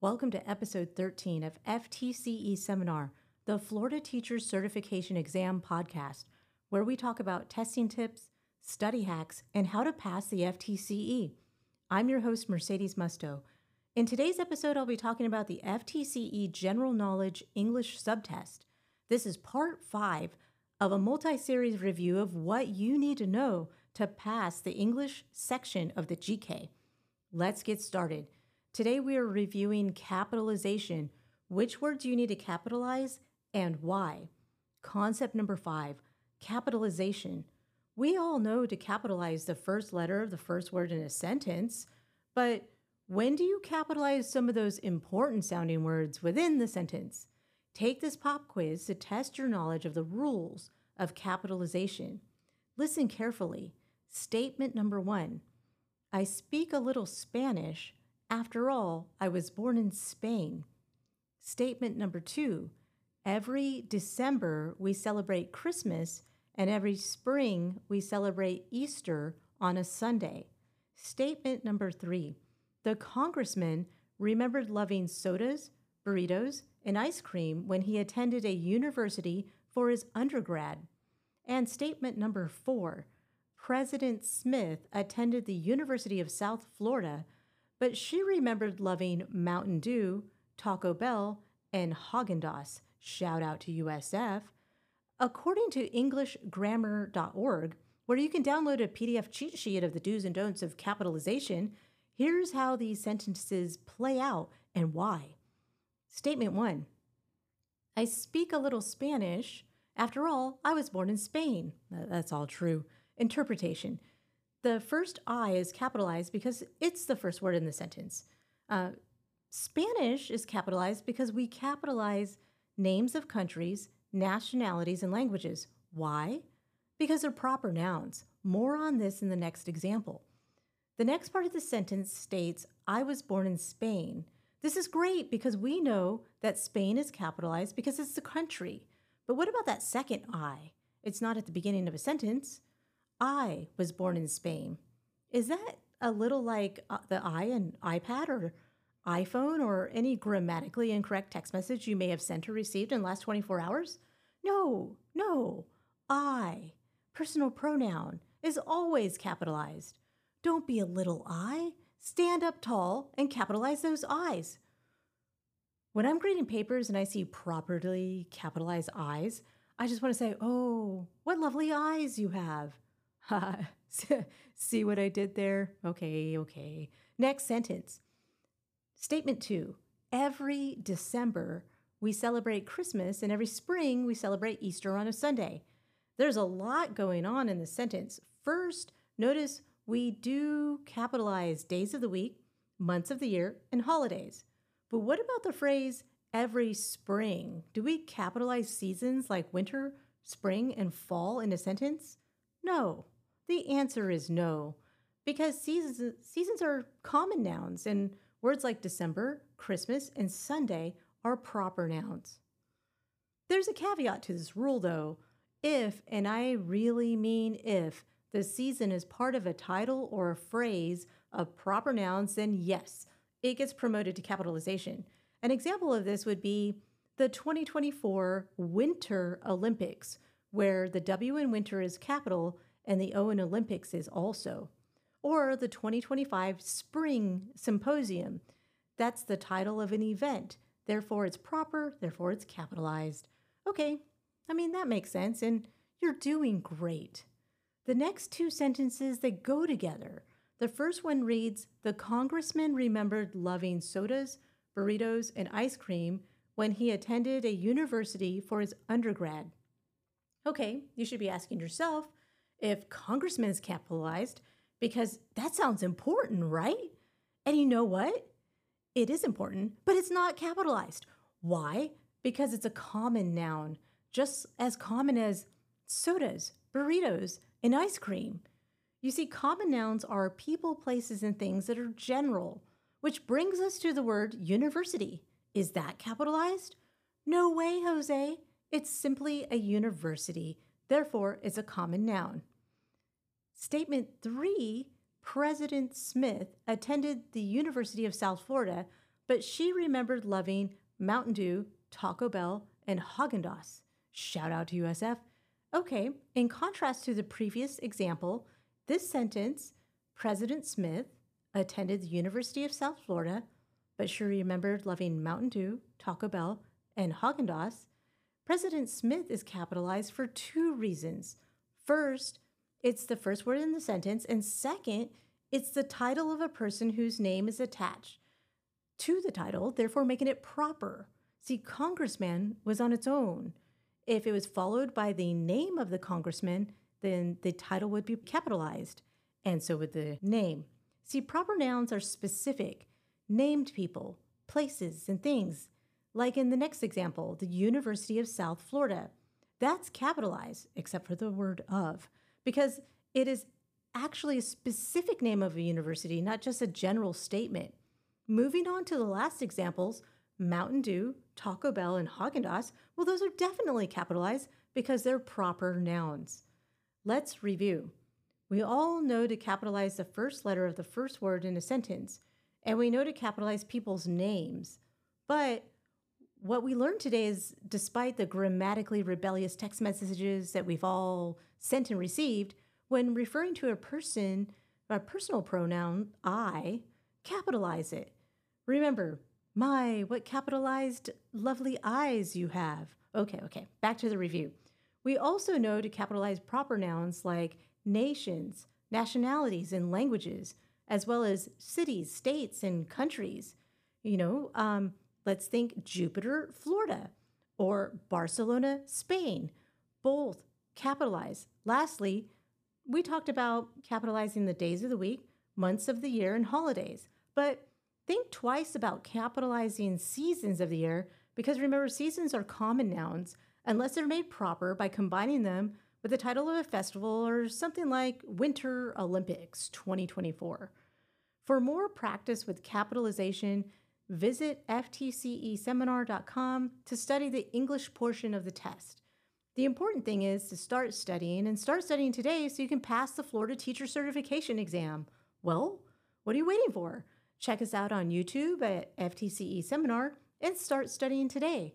Welcome 0.00 0.32
to 0.32 0.50
episode 0.50 0.96
13 0.96 1.44
of 1.44 1.52
FTCE 1.64 2.58
Seminar, 2.58 3.12
the 3.44 3.60
Florida 3.60 4.00
Teachers 4.00 4.44
Certification 4.44 5.16
Exam 5.16 5.60
podcast, 5.60 6.24
where 6.70 6.82
we 6.82 6.96
talk 6.96 7.20
about 7.20 7.48
testing 7.48 7.88
tips, 7.88 8.30
study 8.60 9.02
hacks, 9.02 9.44
and 9.54 9.68
how 9.68 9.84
to 9.84 9.92
pass 9.92 10.26
the 10.26 10.40
FTCE. 10.40 11.34
I'm 11.88 12.08
your 12.08 12.20
host, 12.20 12.48
Mercedes 12.48 12.96
Musto. 12.96 13.42
In 13.94 14.06
today's 14.06 14.40
episode, 14.40 14.76
I'll 14.76 14.86
be 14.86 14.96
talking 14.96 15.26
about 15.26 15.46
the 15.46 15.60
FTCE 15.64 16.50
General 16.50 16.92
Knowledge 16.92 17.44
English 17.54 18.00
Subtest. 18.00 18.66
This 19.08 19.24
is 19.24 19.36
part 19.36 19.84
five 19.84 20.36
of 20.80 20.90
a 20.90 20.98
multi 20.98 21.38
series 21.38 21.80
review 21.80 22.18
of 22.18 22.34
what 22.34 22.66
you 22.66 22.98
need 22.98 23.18
to 23.18 23.26
know 23.28 23.68
to 23.94 24.06
pass 24.06 24.60
the 24.60 24.72
English 24.72 25.24
section 25.32 25.92
of 25.96 26.06
the 26.06 26.16
GK. 26.16 26.70
Let's 27.32 27.62
get 27.62 27.80
started. 27.80 28.26
Today, 28.72 29.00
we 29.00 29.16
are 29.16 29.26
reviewing 29.26 29.92
capitalization. 29.92 31.10
Which 31.48 31.80
words 31.80 32.04
you 32.04 32.16
need 32.16 32.28
to 32.28 32.34
capitalize 32.34 33.20
and 33.52 33.76
why? 33.82 34.30
Concept 34.82 35.34
number 35.34 35.56
five 35.56 35.96
capitalization. 36.40 37.44
We 37.94 38.16
all 38.16 38.38
know 38.38 38.66
to 38.66 38.76
capitalize 38.76 39.44
the 39.44 39.54
first 39.54 39.92
letter 39.92 40.22
of 40.22 40.30
the 40.30 40.38
first 40.38 40.72
word 40.72 40.90
in 40.90 41.00
a 41.00 41.10
sentence, 41.10 41.86
but 42.34 42.68
when 43.06 43.36
do 43.36 43.44
you 43.44 43.60
capitalize 43.62 44.28
some 44.28 44.48
of 44.48 44.54
those 44.54 44.78
important 44.78 45.44
sounding 45.44 45.84
words 45.84 46.22
within 46.22 46.58
the 46.58 46.66
sentence? 46.66 47.26
Take 47.74 48.00
this 48.00 48.16
pop 48.16 48.48
quiz 48.48 48.86
to 48.86 48.94
test 48.94 49.38
your 49.38 49.48
knowledge 49.48 49.84
of 49.84 49.94
the 49.94 50.02
rules 50.02 50.70
of 50.98 51.14
capitalization. 51.14 52.20
Listen 52.76 53.08
carefully. 53.08 53.74
Statement 54.14 54.74
number 54.74 55.00
one 55.00 55.40
I 56.12 56.24
speak 56.24 56.74
a 56.74 56.78
little 56.78 57.06
Spanish. 57.06 57.94
After 58.28 58.68
all, 58.68 59.08
I 59.18 59.28
was 59.28 59.50
born 59.50 59.78
in 59.78 59.90
Spain. 59.90 60.64
Statement 61.40 61.96
number 61.96 62.20
two 62.20 62.68
Every 63.24 63.84
December, 63.88 64.76
we 64.78 64.92
celebrate 64.92 65.50
Christmas, 65.50 66.24
and 66.54 66.68
every 66.68 66.94
spring, 66.94 67.80
we 67.88 68.02
celebrate 68.02 68.66
Easter 68.70 69.34
on 69.58 69.78
a 69.78 69.84
Sunday. 69.84 70.48
Statement 70.94 71.64
number 71.64 71.90
three 71.90 72.36
The 72.84 72.96
congressman 72.96 73.86
remembered 74.18 74.68
loving 74.68 75.08
sodas, 75.08 75.70
burritos, 76.06 76.64
and 76.84 76.98
ice 76.98 77.22
cream 77.22 77.66
when 77.66 77.80
he 77.80 77.96
attended 77.96 78.44
a 78.44 78.52
university 78.52 79.46
for 79.72 79.88
his 79.88 80.04
undergrad. 80.14 80.86
And 81.46 81.66
statement 81.66 82.18
number 82.18 82.46
four 82.46 83.06
President 83.62 84.24
Smith 84.24 84.88
attended 84.92 85.44
the 85.44 85.54
University 85.54 86.18
of 86.18 86.32
South 86.32 86.66
Florida, 86.76 87.24
but 87.78 87.96
she 87.96 88.20
remembered 88.20 88.80
loving 88.80 89.22
Mountain 89.30 89.78
Dew, 89.78 90.24
Taco 90.56 90.92
Bell, 90.92 91.44
and 91.72 91.94
Haagen 91.94 92.40
Dazs. 92.40 92.80
Shout 92.98 93.40
out 93.40 93.60
to 93.60 93.84
USF. 93.84 94.42
According 95.20 95.70
to 95.70 95.88
EnglishGrammar.org, 95.90 97.76
where 98.06 98.18
you 98.18 98.28
can 98.28 98.42
download 98.42 98.82
a 98.82 98.88
PDF 98.88 99.30
cheat 99.30 99.56
sheet 99.56 99.84
of 99.84 99.94
the 99.94 100.00
do's 100.00 100.24
and 100.24 100.34
don'ts 100.34 100.64
of 100.64 100.76
capitalization, 100.76 101.70
here's 102.18 102.54
how 102.54 102.74
these 102.74 103.00
sentences 103.00 103.76
play 103.76 104.18
out 104.18 104.48
and 104.74 104.92
why. 104.92 105.36
Statement 106.08 106.52
one 106.52 106.86
I 107.96 108.06
speak 108.06 108.52
a 108.52 108.58
little 108.58 108.82
Spanish. 108.82 109.64
After 109.96 110.26
all, 110.26 110.58
I 110.64 110.72
was 110.72 110.90
born 110.90 111.08
in 111.08 111.16
Spain. 111.16 111.74
That's 111.92 112.32
all 112.32 112.48
true. 112.48 112.84
Interpretation 113.16 114.00
The 114.62 114.80
first 114.80 115.20
I 115.26 115.52
is 115.52 115.72
capitalized 115.72 116.32
because 116.32 116.62
it's 116.80 117.04
the 117.04 117.16
first 117.16 117.42
word 117.42 117.54
in 117.54 117.64
the 117.64 117.72
sentence. 117.72 118.24
Uh, 118.68 118.90
Spanish 119.50 120.30
is 120.30 120.46
capitalized 120.46 121.04
because 121.04 121.32
we 121.32 121.46
capitalize 121.46 122.38
names 122.78 123.14
of 123.14 123.28
countries, 123.28 123.90
nationalities, 124.12 125.02
and 125.02 125.12
languages. 125.12 125.66
Why? 125.92 126.40
Because 126.98 127.22
they're 127.22 127.30
proper 127.30 127.72
nouns. 127.72 128.24
More 128.42 128.76
on 128.76 128.98
this 128.98 129.22
in 129.22 129.28
the 129.28 129.36
next 129.36 129.68
example. 129.68 130.22
The 130.98 131.04
next 131.04 131.30
part 131.30 131.44
of 131.44 131.52
the 131.52 131.60
sentence 131.60 132.12
states, 132.12 132.66
I 132.86 133.02
was 133.02 133.22
born 133.22 133.46
in 133.46 133.58
Spain. 133.58 134.24
This 134.62 134.76
is 134.76 134.86
great 134.86 135.30
because 135.30 135.56
we 135.56 135.80
know 135.80 136.22
that 136.40 136.58
Spain 136.58 136.96
is 136.96 137.10
capitalized 137.10 137.76
because 137.76 137.98
it's 137.98 138.14
the 138.14 138.20
country. 138.20 138.84
But 139.26 139.34
what 139.34 139.48
about 139.48 139.66
that 139.66 139.82
second 139.82 140.22
I? 140.32 140.72
It's 141.02 141.20
not 141.20 141.36
at 141.36 141.46
the 141.46 141.52
beginning 141.52 141.88
of 141.88 141.94
a 141.94 141.98
sentence. 141.98 142.60
I 143.22 143.68
was 143.76 143.92
born 143.92 144.16
in 144.16 144.26
Spain. 144.26 144.78
Is 145.30 145.46
that 145.46 145.76
a 146.00 146.10
little 146.10 146.42
like 146.42 146.80
uh, 146.90 146.98
the 147.08 147.24
I 147.24 147.44
in 147.44 147.74
iPad 147.80 148.28
or 148.28 148.52
iPhone 149.06 149.60
or 149.64 149.90
any 149.94 150.16
grammatically 150.16 150.90
incorrect 150.90 151.32
text 151.32 151.54
message 151.54 151.86
you 151.86 151.94
may 151.94 152.08
have 152.08 152.20
sent 152.20 152.48
or 152.48 152.52
received 152.52 152.90
in 152.90 152.98
the 152.98 153.06
last 153.06 153.20
24 153.20 153.60
hours? 153.60 154.00
No, 154.44 154.96
no. 155.14 155.66
I, 156.08 156.72
personal 157.14 157.52
pronoun, 157.52 158.18
is 158.42 158.58
always 158.58 159.16
capitalized. 159.16 159.94
Don't 160.42 160.66
be 160.66 160.80
a 160.80 160.84
little 160.84 161.24
I. 161.24 161.74
Stand 162.00 162.42
up 162.42 162.60
tall 162.60 163.12
and 163.16 163.30
capitalize 163.30 163.82
those 163.82 164.04
eyes. 164.08 164.58
When 165.92 166.06
I'm 166.06 166.18
grading 166.18 166.46
papers 166.46 166.88
and 166.88 166.98
I 166.98 167.04
see 167.04 167.24
properly 167.24 168.26
capitalized 168.32 168.90
eyes, 168.96 169.42
I 169.78 169.86
just 169.86 170.02
want 170.02 170.12
to 170.12 170.18
say, 170.18 170.34
oh, 170.40 171.06
what 171.22 171.38
lovely 171.38 171.72
eyes 171.72 172.18
you 172.18 172.30
have. 172.30 172.72
see 174.54 174.84
what 174.84 174.98
I 174.98 175.08
did 175.08 175.34
there? 175.34 175.72
Okay, 175.84 176.36
okay. 176.38 176.90
Next 177.18 177.46
sentence. 177.46 178.00
Statement 178.94 179.40
two 179.40 179.76
Every 180.12 180.76
December, 180.82 181.64
we 182.00 182.12
celebrate 182.12 182.66
Christmas, 182.66 183.22
and 183.22 183.32
every 183.32 183.46
spring, 183.46 184.04
we 184.04 184.14
celebrate 184.14 184.58
Easter 184.60 184.96
on 184.96 185.06
a 185.06 185.12
Sunday. 185.12 185.62
There's 186.18 186.36
a 186.36 186.42
lot 186.42 186.94
going 186.94 187.24
on 187.24 187.48
in 187.48 187.58
the 187.58 187.66
sentence. 187.66 188.20
First, 188.44 188.92
notice 189.16 189.62
we 189.86 190.10
do 190.10 190.80
capitalize 190.84 191.64
days 191.64 191.94
of 191.94 192.00
the 192.00 192.08
week, 192.08 192.42
months 192.78 193.10
of 193.10 193.20
the 193.20 193.28
year, 193.28 193.56
and 193.70 193.82
holidays. 193.82 194.44
But 194.90 195.00
what 195.00 195.18
about 195.18 195.42
the 195.42 195.52
phrase 195.52 196.04
every 196.34 196.74
spring? 196.74 197.62
Do 197.72 197.82
we 197.82 197.98
capitalize 197.98 198.68
seasons 198.68 199.30
like 199.30 199.52
winter, 199.52 199.94
spring, 200.24 200.74
and 200.74 200.94
fall 200.94 201.40
in 201.40 201.52
a 201.52 201.58
sentence? 201.58 202.18
No. 202.62 203.06
The 203.48 203.68
answer 203.68 204.10
is 204.10 204.30
no, 204.30 204.76
because 205.24 205.60
seasons, 205.60 206.14
seasons 206.22 206.62
are 206.62 206.86
common 207.02 207.42
nouns, 207.42 207.86
and 207.86 208.10
words 208.40 208.64
like 208.64 208.80
December, 208.80 209.42
Christmas, 209.56 210.10
and 210.16 210.30
Sunday 210.30 210.94
are 211.24 211.36
proper 211.36 211.88
nouns. 211.88 212.38
There's 213.48 213.68
a 213.68 213.72
caveat 213.72 214.22
to 214.22 214.32
this 214.32 214.56
rule, 214.56 214.80
though. 214.80 215.18
If, 215.62 216.02
and 216.08 216.26
I 216.26 216.52
really 216.52 217.16
mean 217.16 217.58
if, 217.62 218.04
the 218.32 218.42
season 218.42 218.90
is 218.90 219.04
part 219.04 219.34
of 219.34 219.46
a 219.46 219.52
title 219.52 220.08
or 220.10 220.30
a 220.30 220.36
phrase 220.36 221.06
of 221.32 221.56
proper 221.56 221.92
nouns, 221.92 222.34
then 222.34 222.54
yes, 222.54 223.06
it 223.42 223.58
gets 223.58 223.72
promoted 223.72 224.16
to 224.16 224.22
capitalization. 224.22 225.04
An 225.42 225.50
example 225.50 225.92
of 225.92 226.04
this 226.04 226.24
would 226.24 226.40
be 226.40 226.78
the 227.18 227.28
2024 227.28 228.48
Winter 228.56 229.40
Olympics, 229.46 230.18
where 230.50 230.88
the 230.88 231.00
W 231.00 231.36
in 231.36 231.50
winter 231.50 231.80
is 231.80 231.98
capital 231.98 232.58
and 232.84 233.00
the 233.00 233.14
Owen 233.14 233.40
Olympics 233.40 233.94
is 233.94 234.08
also. 234.08 234.68
Or 235.22 235.56
the 235.56 235.68
2025 235.68 236.60
Spring 236.60 237.48
Symposium. 237.54 238.40
That's 238.98 239.22
the 239.22 239.36
title 239.36 239.80
of 239.80 239.92
an 239.92 240.02
event. 240.02 240.56
Therefore, 240.86 241.26
it's 241.26 241.36
proper, 241.36 241.96
therefore, 242.00 242.32
it's 242.32 242.44
capitalized. 242.44 243.28
Okay, 243.68 243.98
I 244.48 244.54
mean, 244.54 244.72
that 244.72 244.88
makes 244.88 245.10
sense, 245.10 245.42
and 245.42 245.66
you're 246.00 246.12
doing 246.12 246.60
great. 246.60 247.24
The 247.86 247.94
next 247.94 248.30
two 248.32 248.50
sentences, 248.50 249.20
they 249.20 249.30
go 249.30 249.66
together. 249.66 250.24
The 250.58 250.68
first 250.68 251.02
one 251.04 251.24
reads 251.24 251.66
The 251.82 251.92
congressman 251.92 252.74
remembered 252.74 253.34
loving 253.34 253.80
sodas, 253.80 254.38
burritos, 254.76 255.32
and 255.34 255.48
ice 255.52 255.76
cream 255.76 256.20
when 256.54 256.72
he 256.72 256.90
attended 256.90 257.44
a 257.44 257.52
university 257.52 258.40
for 258.40 258.60
his 258.60 258.74
undergrad. 258.88 259.50
Okay, 260.46 260.82
you 260.94 261.04
should 261.04 261.20
be 261.20 261.28
asking 261.28 261.60
yourself 261.60 262.08
if 262.62 262.88
congressman 262.88 263.50
is 263.50 263.60
capitalized 263.60 264.40
because 264.80 265.18
that 265.34 265.54
sounds 265.54 265.82
important, 265.82 266.44
right? 266.44 266.90
And 267.44 267.56
you 267.56 267.66
know 267.66 267.84
what? 267.84 268.26
It 268.94 269.10
is 269.10 269.24
important, 269.24 269.72
but 269.84 269.96
it's 269.96 270.10
not 270.10 270.36
capitalized. 270.36 271.06
Why? 271.40 271.90
Because 272.22 272.54
it's 272.54 272.64
a 272.64 272.70
common 272.70 273.34
noun, 273.34 273.78
just 274.12 274.46
as 274.58 274.76
common 274.76 275.18
as 275.18 275.46
sodas, 275.86 276.52
burritos, 276.74 277.40
and 277.62 277.74
ice 277.74 277.98
cream. 277.98 278.40
You 279.02 279.10
see, 279.10 279.26
common 279.26 279.70
nouns 279.70 280.04
are 280.04 280.30
people, 280.30 280.74
places, 280.74 281.22
and 281.22 281.36
things 281.36 281.66
that 281.66 281.78
are 281.78 281.88
general, 281.88 282.62
which 283.00 283.26
brings 283.26 283.58
us 283.58 283.78
to 283.80 283.92
the 283.92 284.02
word 284.02 284.36
university. 284.40 285.22
Is 285.54 285.72
that 285.72 285.98
capitalized? 285.98 286.76
No 287.26 287.50
way, 287.50 287.80
Jose. 287.84 288.36
It's 288.70 288.90
simply 288.90 289.46
a 289.50 289.56
university. 289.56 290.58
Therefore, 290.88 291.38
it's 291.42 291.58
a 291.58 291.62
common 291.62 292.04
noun. 292.04 292.42
Statement 293.62 294.08
three 294.20 294.88
President 295.22 295.94
Smith 295.94 296.48
attended 296.66 297.20
the 297.30 297.40
University 297.40 298.04
of 298.04 298.12
South 298.12 298.42
Florida, 298.44 298.86
but 299.28 299.44
she 299.44 299.72
remembered 299.72 300.24
loving 300.24 300.74
Mountain 300.98 301.34
Dew, 301.34 301.66
Taco 301.92 302.28
Bell, 302.28 302.66
and 302.88 303.00
Haagen 303.00 303.40
Dazs. 303.40 303.82
Shout 304.10 304.50
out 304.50 304.66
to 304.66 304.82
USF. 304.82 305.18
Okay, 305.72 306.10
in 306.34 306.48
contrast 306.48 307.04
to 307.04 307.14
the 307.14 307.22
previous 307.22 307.78
example, 307.78 308.48
this 308.88 309.08
sentence, 309.08 309.74
President 310.16 310.66
Smith 310.66 311.06
attended 311.54 312.02
the 312.02 312.08
University 312.08 312.64
of 312.64 312.72
South 312.72 312.98
Florida, 313.06 313.44
but 313.96 314.10
she 314.10 314.24
remembered 314.24 314.86
loving 314.86 315.22
Mountain 315.22 315.50
Dew, 315.50 315.80
Taco 316.00 316.26
Bell, 316.26 316.64
and 316.96 317.14
Haagen 317.14 317.46
Dazs. 317.46 317.86
President 318.44 318.90
Smith 318.90 319.30
is 319.30 319.44
capitalized 319.44 320.12
for 320.12 320.26
two 320.26 320.74
reasons. 320.74 321.36
First, 321.86 322.40
it's 322.82 323.04
the 323.06 323.16
first 323.16 323.46
word 323.46 323.60
in 323.60 323.72
the 323.72 323.80
sentence, 323.80 324.24
and 324.24 324.44
second, 324.44 325.08
it's 325.50 325.70
the 325.70 325.82
title 325.82 326.32
of 326.32 326.40
a 326.40 326.48
person 326.48 326.90
whose 326.90 327.20
name 327.20 327.48
is 327.48 327.60
attached 327.60 328.18
to 328.98 329.20
the 329.24 329.32
title, 329.32 329.70
therefore 329.70 330.04
making 330.04 330.28
it 330.28 330.42
proper. 330.42 331.08
See, 331.40 331.58
congressman 331.58 332.56
was 332.64 332.80
on 332.80 332.92
its 332.92 333.06
own. 333.06 333.52
If 334.06 334.26
it 334.26 334.32
was 334.32 334.46
followed 334.46 334.94
by 334.94 335.12
the 335.12 335.34
name 335.34 335.78
of 335.78 335.90
the 335.90 335.98
congressman, 335.98 336.72
then 337.02 337.36
the 337.42 337.52
title 337.52 337.90
would 337.90 338.04
be 338.04 338.16
capitalized, 338.16 339.02
and 339.44 339.62
so 339.62 339.76
would 339.76 339.92
the 339.92 340.18
name. 340.22 340.64
See, 341.04 341.20
proper 341.20 341.56
nouns 341.56 341.92
are 341.92 342.00
specific, 342.00 342.86
named 343.28 343.72
people, 343.74 344.18
places, 344.46 345.08
and 345.08 345.22
things. 345.22 345.68
Like 346.14 346.36
in 346.36 346.50
the 346.50 346.56
next 346.56 346.82
example, 346.82 347.34
the 347.34 347.46
University 347.46 348.18
of 348.18 348.28
South 348.28 348.60
Florida. 348.60 349.10
That's 349.58 349.90
capitalized, 349.90 350.68
except 350.76 351.06
for 351.06 351.14
the 351.14 351.30
word 351.30 351.62
of, 351.68 352.08
because 352.44 352.80
it 353.14 353.28
is 353.28 353.46
actually 353.94 354.38
a 354.38 354.42
specific 354.42 355.20
name 355.20 355.42
of 355.42 355.56
a 355.56 355.62
university, 355.62 356.20
not 356.20 356.40
just 356.40 356.62
a 356.62 356.66
general 356.66 357.12
statement. 357.12 357.74
Moving 358.26 358.66
on 358.66 358.84
to 358.86 358.96
the 358.96 359.04
last 359.04 359.42
examples, 359.42 360.02
Mountain 360.38 360.82
Dew, 360.82 361.14
Taco 361.36 361.72
Bell, 361.72 361.96
and 361.96 362.08
Haagen 362.08 362.44
Dazs, 362.44 362.72
well, 362.96 363.04
those 363.04 363.22
are 363.22 363.28
definitely 363.36 363.86
capitalized 363.86 364.48
because 364.74 365.02
they're 365.02 365.18
proper 365.18 365.78
nouns. 365.80 366.44
Let's 367.04 367.42
review. 367.42 367.90
We 368.48 368.62
all 368.62 369.02
know 369.02 369.26
to 369.26 369.36
capitalize 369.36 369.96
the 369.96 370.04
first 370.04 370.44
letter 370.44 370.66
of 370.66 370.76
the 370.76 370.84
first 370.84 371.20
word 371.22 371.44
in 371.44 371.56
a 371.56 371.60
sentence, 371.60 372.20
and 372.62 372.78
we 372.78 372.90
know 372.90 373.04
to 373.04 373.12
capitalize 373.12 373.64
people's 373.64 374.06
names. 374.06 374.78
But 375.26 375.64
what 376.42 376.64
we 376.64 376.74
learned 376.74 376.98
today 376.98 377.26
is 377.26 377.54
despite 377.68 378.16
the 378.16 378.26
grammatically 378.26 379.02
rebellious 379.02 379.54
text 379.54 379.80
messages 379.80 380.52
that 380.52 380.66
we've 380.66 380.82
all 380.82 381.38
sent 381.60 381.90
and 381.90 381.98
received, 381.98 382.54
when 382.88 383.14
referring 383.14 383.54
to 383.54 383.70
a 383.70 383.76
person, 383.76 384.50
a 384.90 384.98
personal 384.98 385.40
pronoun, 385.40 386.08
I, 386.24 386.80
capitalize 387.22 387.92
it. 387.92 388.12
Remember, 388.66 389.20
my, 389.54 390.04
what 390.08 390.24
capitalized 390.24 391.10
lovely 391.32 391.78
eyes 391.84 392.34
you 392.34 392.48
have. 392.48 392.88
Okay, 393.14 393.40
okay, 393.44 393.68
back 393.80 393.98
to 393.98 394.08
the 394.08 394.18
review. 394.18 394.50
We 395.04 395.16
also 395.16 395.58
know 395.58 395.80
to 395.80 395.88
capitalize 395.88 396.40
proper 396.40 396.76
nouns 396.76 397.24
like 397.24 397.56
nations, 397.84 398.66
nationalities, 398.90 399.72
and 399.72 399.92
languages, 399.92 400.56
as 400.88 401.06
well 401.06 401.22
as 401.22 401.50
cities, 401.58 402.12
states, 402.12 402.62
and 402.62 402.88
countries. 402.88 403.54
You 404.02 404.16
know, 404.16 404.50
um, 404.54 404.94
let's 405.24 405.46
think 405.46 405.84
Jupiter, 405.84 406.50
Florida, 406.52 407.10
or 407.58 407.92
Barcelona, 408.08 408.80
Spain. 408.86 409.50
Both 410.02 410.42
capitalize. 410.74 411.46
Lastly, 411.64 412.26
we 412.86 413.02
talked 413.02 413.28
about 413.28 413.68
capitalizing 413.88 414.46
the 414.46 414.54
days 414.54 414.82
of 414.82 414.90
the 414.90 414.96
week, 414.96 415.28
months 415.56 415.88
of 415.88 416.00
the 416.00 416.08
year, 416.08 416.34
and 416.34 416.46
holidays. 416.46 417.08
But 417.34 417.68
think 418.06 418.30
twice 418.30 418.74
about 418.74 419.04
capitalizing 419.04 419.98
seasons 419.98 420.60
of 420.60 420.70
the 420.70 420.78
year 420.78 421.08
because 421.34 421.60
remember, 421.60 421.88
seasons 421.88 422.34
are 422.34 422.42
common 422.42 422.90
nouns 422.90 423.36
unless 423.64 423.94
they're 423.94 424.06
made 424.06 424.28
proper 424.28 424.74
by 424.74 424.88
combining 424.88 425.42
them 425.42 425.72
with 426.02 426.10
the 426.10 426.18
title 426.18 426.50
of 426.50 426.56
a 426.56 426.64
festival 426.64 427.26
or 427.26 427.48
something 427.48 427.88
like 427.88 428.20
Winter 428.24 428.92
Olympics 428.98 429.68
2024. 429.68 430.70
For 431.46 431.60
more 431.60 431.88
practice 431.88 432.46
with 432.46 432.62
capitalization, 432.62 433.64
visit 434.12 434.62
ftceseminar.com 434.68 436.70
to 436.84 436.96
study 436.96 437.30
the 437.30 437.50
English 437.52 437.94
portion 437.94 438.34
of 438.34 438.44
the 438.44 438.50
test. 438.50 439.00
The 439.56 439.64
important 439.64 440.04
thing 440.04 440.22
is 440.22 440.48
to 440.48 440.56
start 440.56 440.94
studying 440.94 441.46
and 441.46 441.58
start 441.58 441.82
studying 441.82 442.12
today 442.12 442.48
so 442.48 442.62
you 442.62 442.68
can 442.68 442.80
pass 442.80 443.12
the 443.12 443.22
Florida 443.22 443.56
Teacher 443.56 443.86
Certification 443.86 444.58
exam. 444.58 445.06
Well, 445.42 445.80
what 446.24 446.34
are 446.34 446.38
you 446.38 446.46
waiting 446.46 446.72
for? 446.72 447.06
Check 447.40 447.62
us 447.62 447.74
out 447.74 447.90
on 447.90 448.10
YouTube 448.10 448.62
at 448.62 448.96
FTCE 448.96 449.64
Seminar 449.64 450.14
and 450.40 450.56
start 450.56 450.90
studying 450.90 451.28
today. 451.28 451.74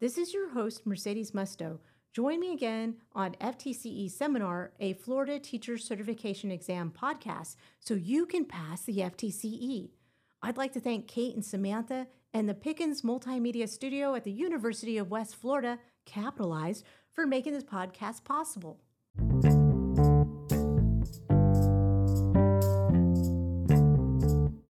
This 0.00 0.18
is 0.18 0.32
your 0.32 0.50
host, 0.50 0.86
Mercedes 0.86 1.32
Musto. 1.32 1.78
Join 2.12 2.40
me 2.40 2.52
again 2.52 2.96
on 3.12 3.34
FTCE 3.40 4.10
Seminar, 4.10 4.72
a 4.78 4.92
Florida 4.94 5.38
Teacher 5.38 5.78
Certification 5.78 6.50
Exam 6.50 6.92
podcast, 6.92 7.56
so 7.80 7.94
you 7.94 8.26
can 8.26 8.44
pass 8.44 8.82
the 8.82 8.98
FTCE. 8.98 9.90
I'd 10.42 10.56
like 10.56 10.72
to 10.72 10.80
thank 10.80 11.06
Kate 11.06 11.34
and 11.34 11.44
Samantha 11.44 12.08
and 12.34 12.48
the 12.48 12.54
Pickens 12.54 13.02
Multimedia 13.02 13.68
Studio 13.68 14.14
at 14.14 14.24
the 14.24 14.32
University 14.32 14.98
of 14.98 15.10
West 15.10 15.36
Florida, 15.36 15.78
capitalized, 16.04 16.84
for 17.12 17.26
making 17.26 17.52
this 17.52 17.64
podcast 17.64 18.24
possible. 18.24 18.80